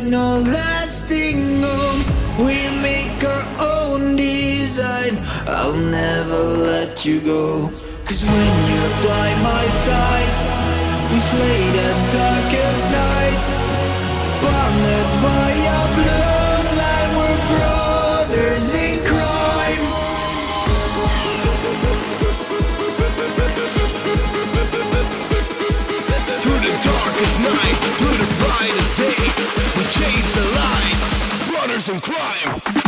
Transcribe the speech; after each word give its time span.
Like 0.00 0.08
no 0.08 0.38
lasting 0.38 1.60
home. 1.60 2.02
We 2.38 2.56
make 2.80 3.22
our 3.22 3.44
own 3.60 4.16
design. 4.16 5.18
I'll 5.46 5.76
never 5.76 6.42
let 6.72 7.04
you 7.04 7.20
go. 7.20 7.70
Cause 8.06 8.22
when 8.24 8.54
you're 8.70 8.96
by 9.04 9.28
my 9.44 9.64
side, 9.84 10.32
we 11.12 11.20
slay 11.20 11.62
the 11.76 11.90
darkest 12.16 12.84
night. 12.90 13.40
Bonded 14.40 15.08
by 15.20 15.48
your 15.68 15.86
bloodline, 15.98 17.12
we're 17.18 17.40
brothers 17.52 18.72
in 18.72 19.04
crime. 19.04 19.84
Through 26.40 26.60
the 26.68 26.74
darkest 26.88 27.36
night, 27.52 27.76
through 27.98 28.16
the 28.16 28.28
brightest 28.40 28.96
day, 28.96 29.09
chase 30.10 30.30
the 30.34 31.52
brothers 31.52 31.88
in 31.88 32.00
crime. 32.00 32.79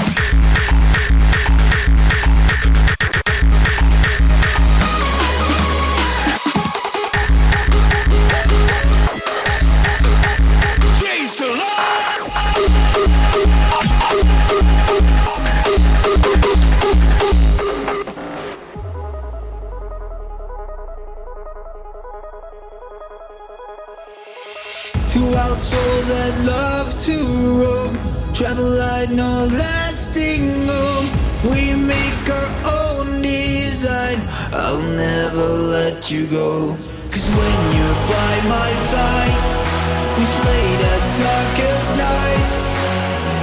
I'll 34.72 34.80
never 34.80 35.48
let 35.76 36.10
you 36.10 36.26
go. 36.28 36.74
Cause 37.10 37.28
when 37.28 37.60
you're 37.76 38.00
by 38.08 38.34
my 38.48 38.70
side, 38.90 39.42
we 40.16 40.24
slay 40.24 40.66
the 40.84 40.96
darkest 41.20 41.90
night. 42.00 42.46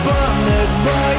Bonded 0.05 0.71
by 0.89 1.18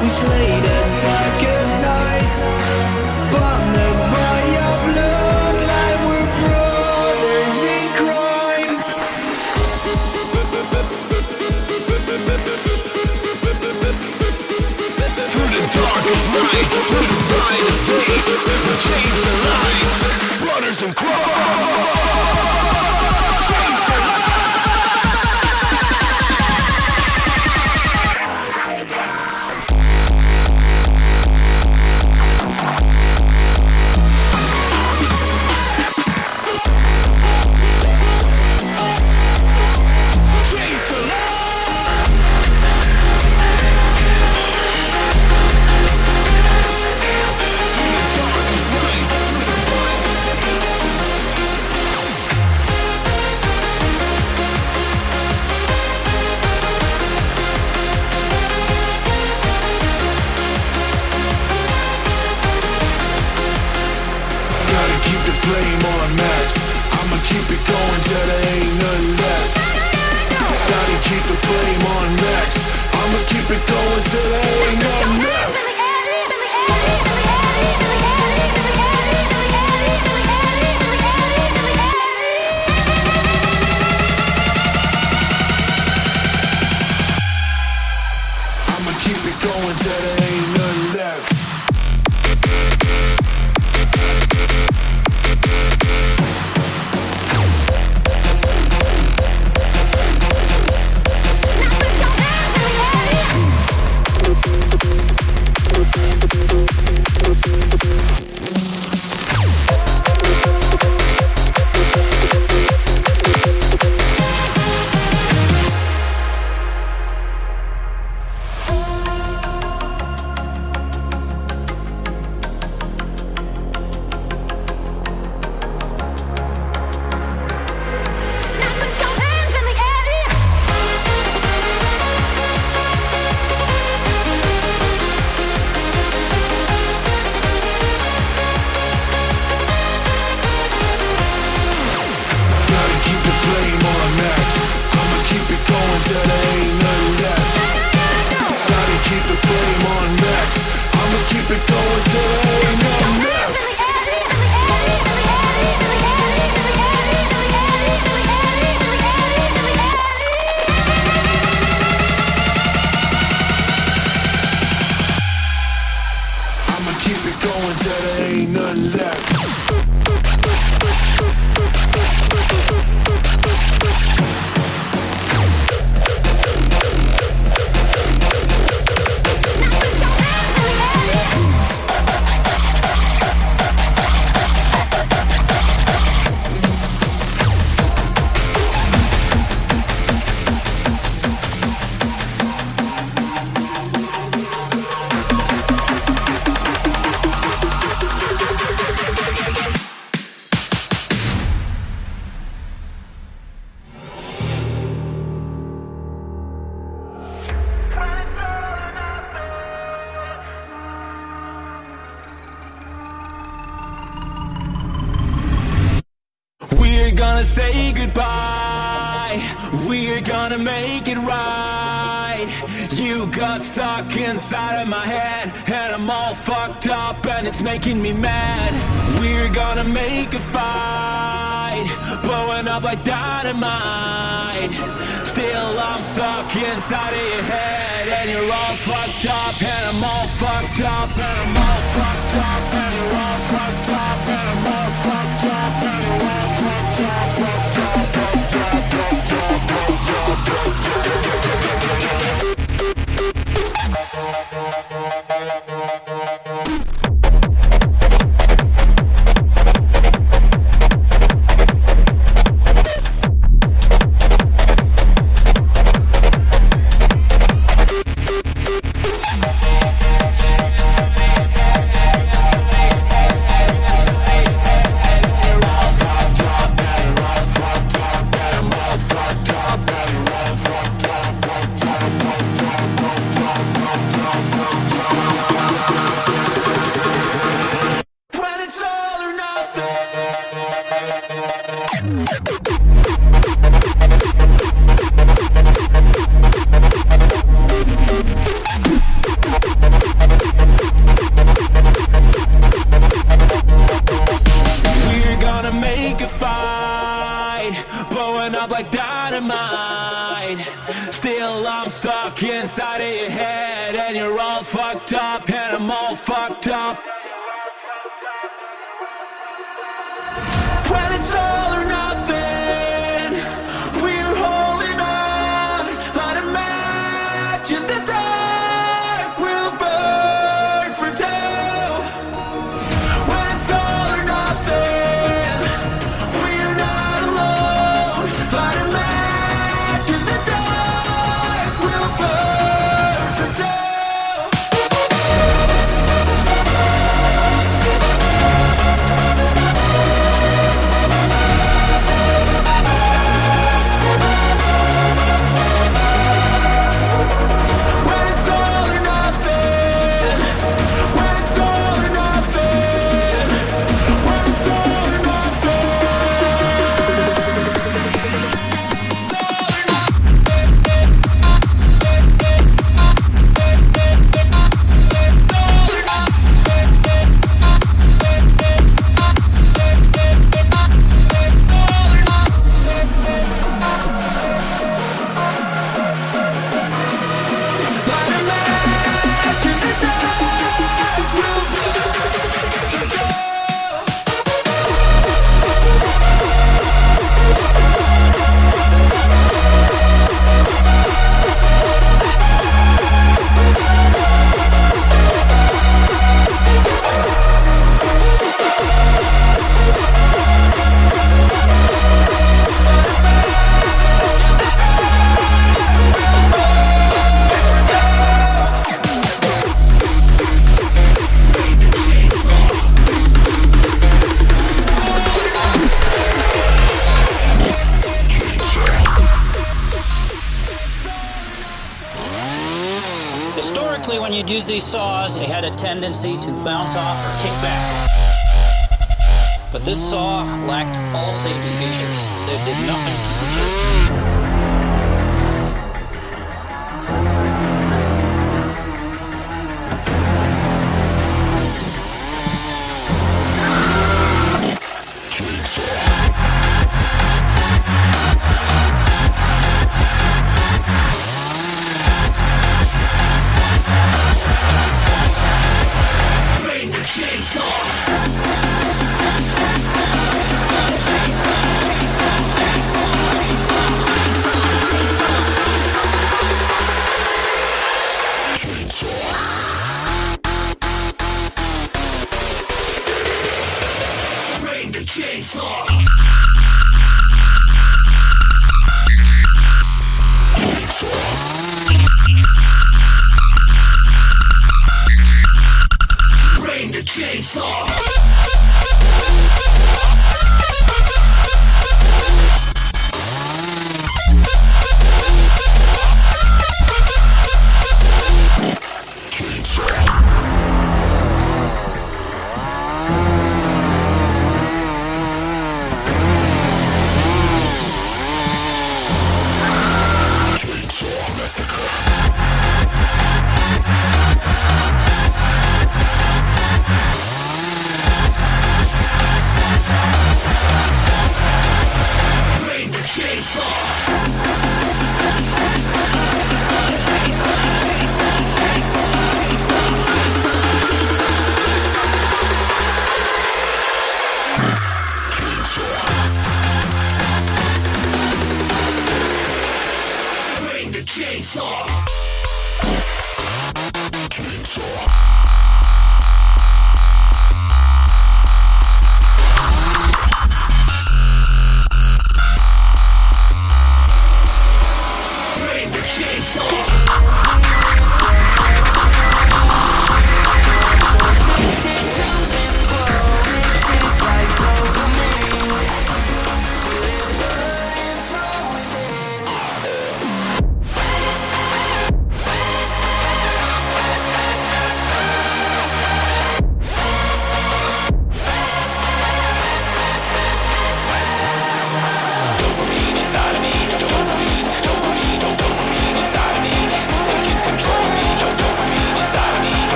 we 0.00 0.08
slay 0.08 0.60
the 0.60 0.80
darkest 1.02 1.74
night. 1.80 2.28
Bonded 3.32 3.98
by 4.14 4.40
we're 6.06 6.28
brothers 6.38 7.58
in 7.74 7.86
crime. 7.98 8.76
Through 15.30 15.50
the 15.56 15.64
darkest 15.74 16.26
night, 16.38 16.68
the 17.10 17.20
brightest 17.34 17.82
day, 17.90 18.10
we 18.66 18.74
chase 18.86 19.20
the 19.26 19.34
light, 19.50 19.88
brothers 20.46 20.80
in 20.82 20.92
crime. 20.92 22.73
Stuck 223.74 224.16
inside 224.16 224.82
of 224.82 224.86
my 224.86 225.04
head, 225.04 225.50
and 225.66 225.94
I'm 225.96 226.08
all 226.08 226.32
fucked 226.32 226.86
up, 226.86 227.26
and 227.26 227.44
it's 227.44 227.60
making 227.60 228.00
me 228.00 228.12
mad. 228.12 228.70
We're 229.18 229.48
gonna 229.48 229.82
make 229.82 230.32
a 230.32 230.38
fight, 230.38 231.86
blowing 232.22 232.68
up 232.68 232.84
like 232.84 233.02
dynamite. 233.02 234.70
Still, 235.26 235.74
I'm 235.90 236.04
stuck 236.04 236.54
inside 236.54 237.14
of 237.14 237.26
your 237.32 237.42
head, 237.42 238.04
and 238.18 238.30
you're 238.30 238.52
all 238.60 238.76
fucked 238.88 239.26
up, 239.26 239.60
and 239.60 239.84
I'm 239.90 240.04
all 240.04 240.28
fucked 240.38 240.80
up, 240.94 241.10
and 241.18 241.36
I'm 241.42 241.56
all 241.66 241.82
fucked 241.96 242.36
up, 242.46 242.74
and 242.82 242.92
you're 242.94 243.16
all 243.26 243.40
fucked 243.52 243.90
up, 243.90 244.20
and 244.38 244.46
I'm 244.54 244.66
all 244.76 244.90
fucked 245.02 245.46
up, 245.58 245.82
and 245.90 246.02
you're 246.06 246.30
all 246.30 246.50
fucked 246.62 247.00
up, 247.10 247.30
fucked 247.42 247.78
up, 247.82 248.06
fucked 248.14 248.54
up, 248.54 248.82
fucked 248.94 249.32
up, 249.34 249.60
fucked 249.66 250.10
up, 250.14 250.38
fucked 250.46 250.68
up. 250.68 250.73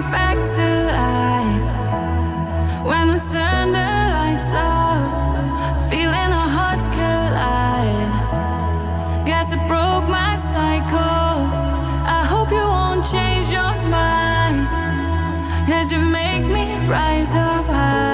back 0.00 0.36
to 0.56 0.66
life. 1.02 1.70
When 2.84 3.08
we 3.12 3.18
turn 3.32 3.72
the 3.78 3.90
lights 4.16 4.52
off, 4.54 5.90
feeling 5.90 6.30
our 6.40 6.50
hearts 6.58 6.88
collide. 6.88 8.14
Guess 9.26 9.52
it 9.52 9.62
broke 9.68 10.06
my 10.08 10.36
cycle. 10.36 11.36
I 12.18 12.24
hope 12.32 12.50
you 12.50 12.66
won't 12.76 13.04
change 13.04 13.52
your 13.52 13.74
mind. 13.90 14.66
Cause 15.68 15.92
you 15.92 16.00
make 16.00 16.44
me 16.44 16.66
rise 16.88 17.34
up 17.34 17.66
high. 17.66 18.07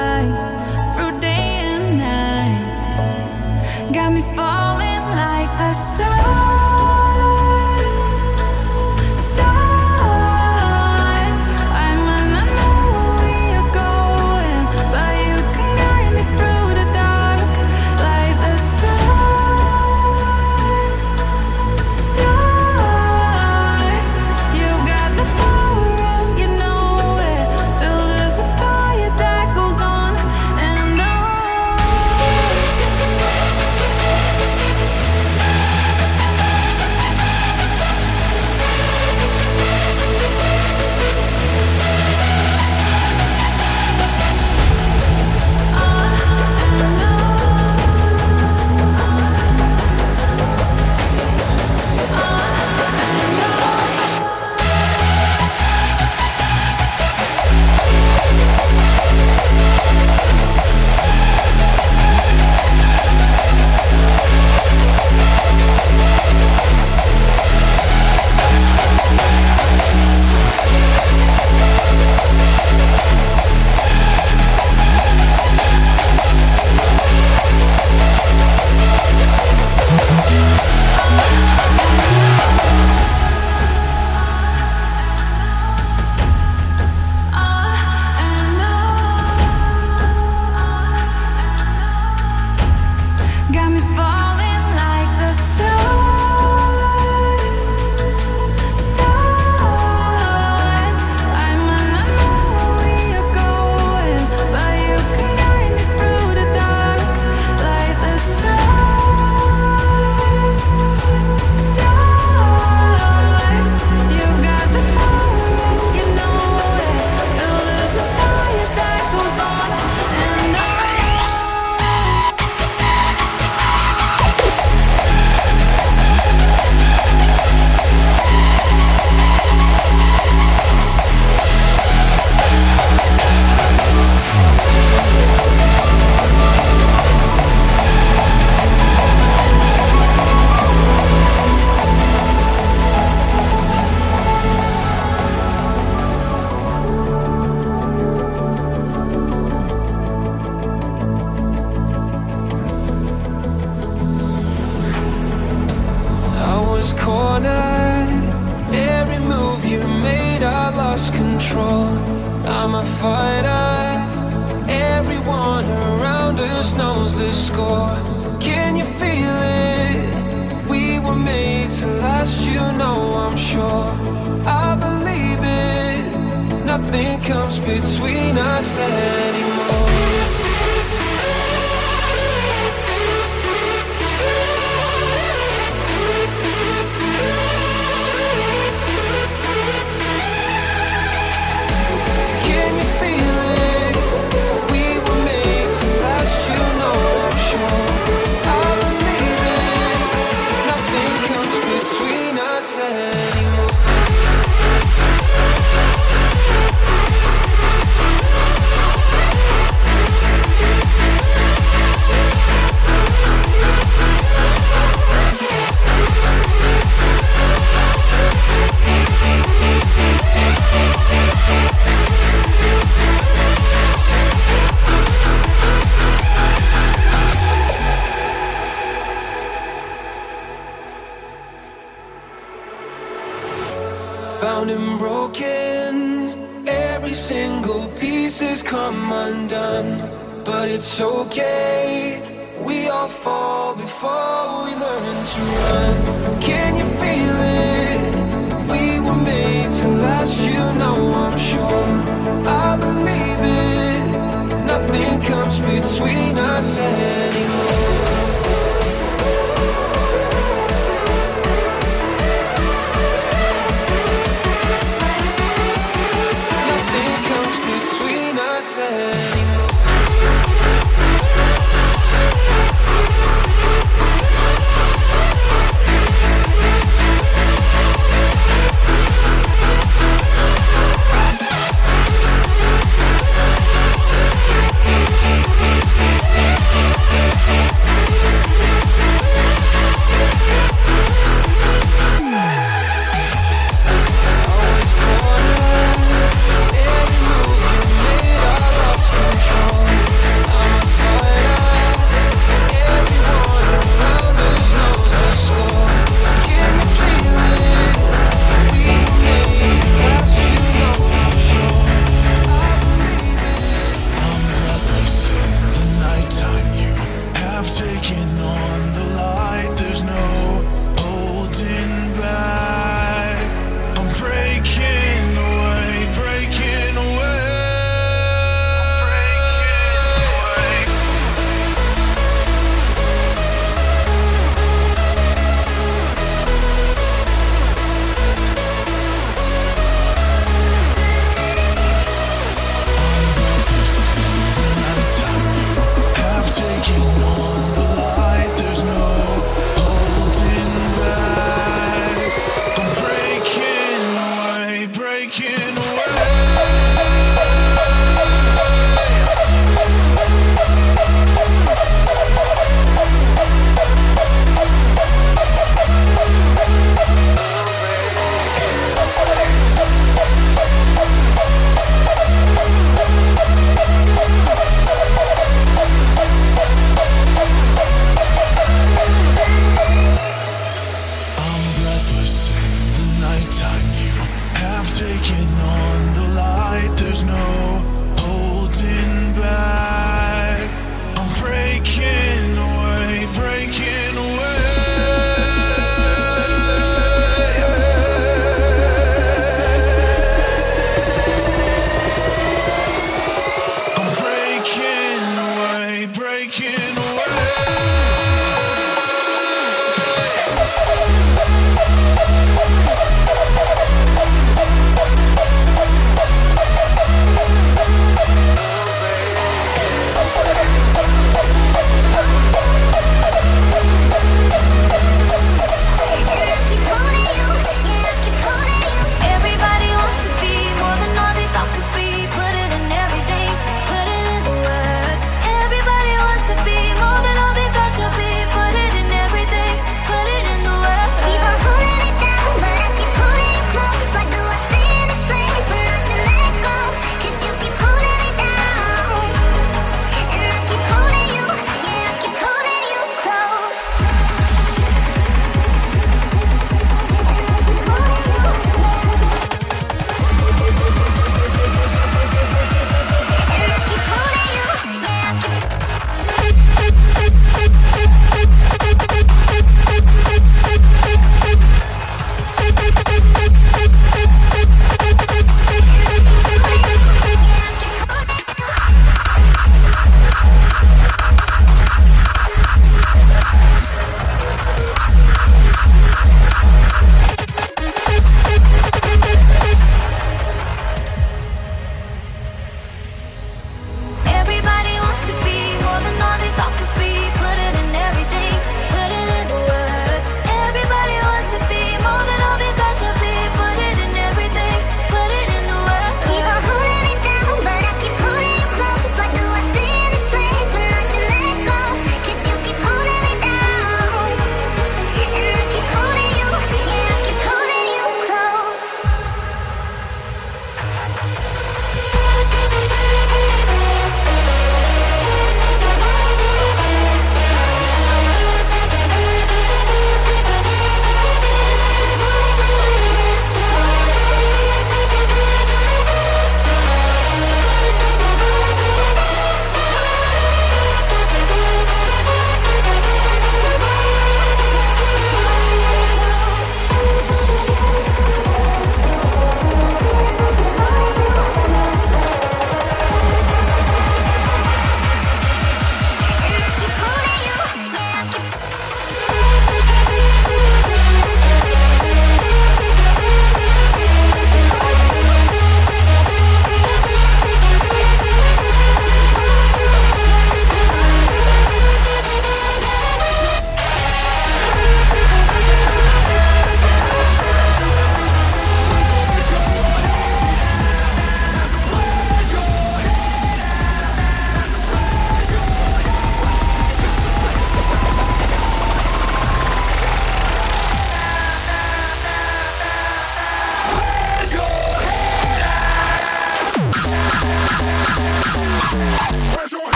said 202.75 203.14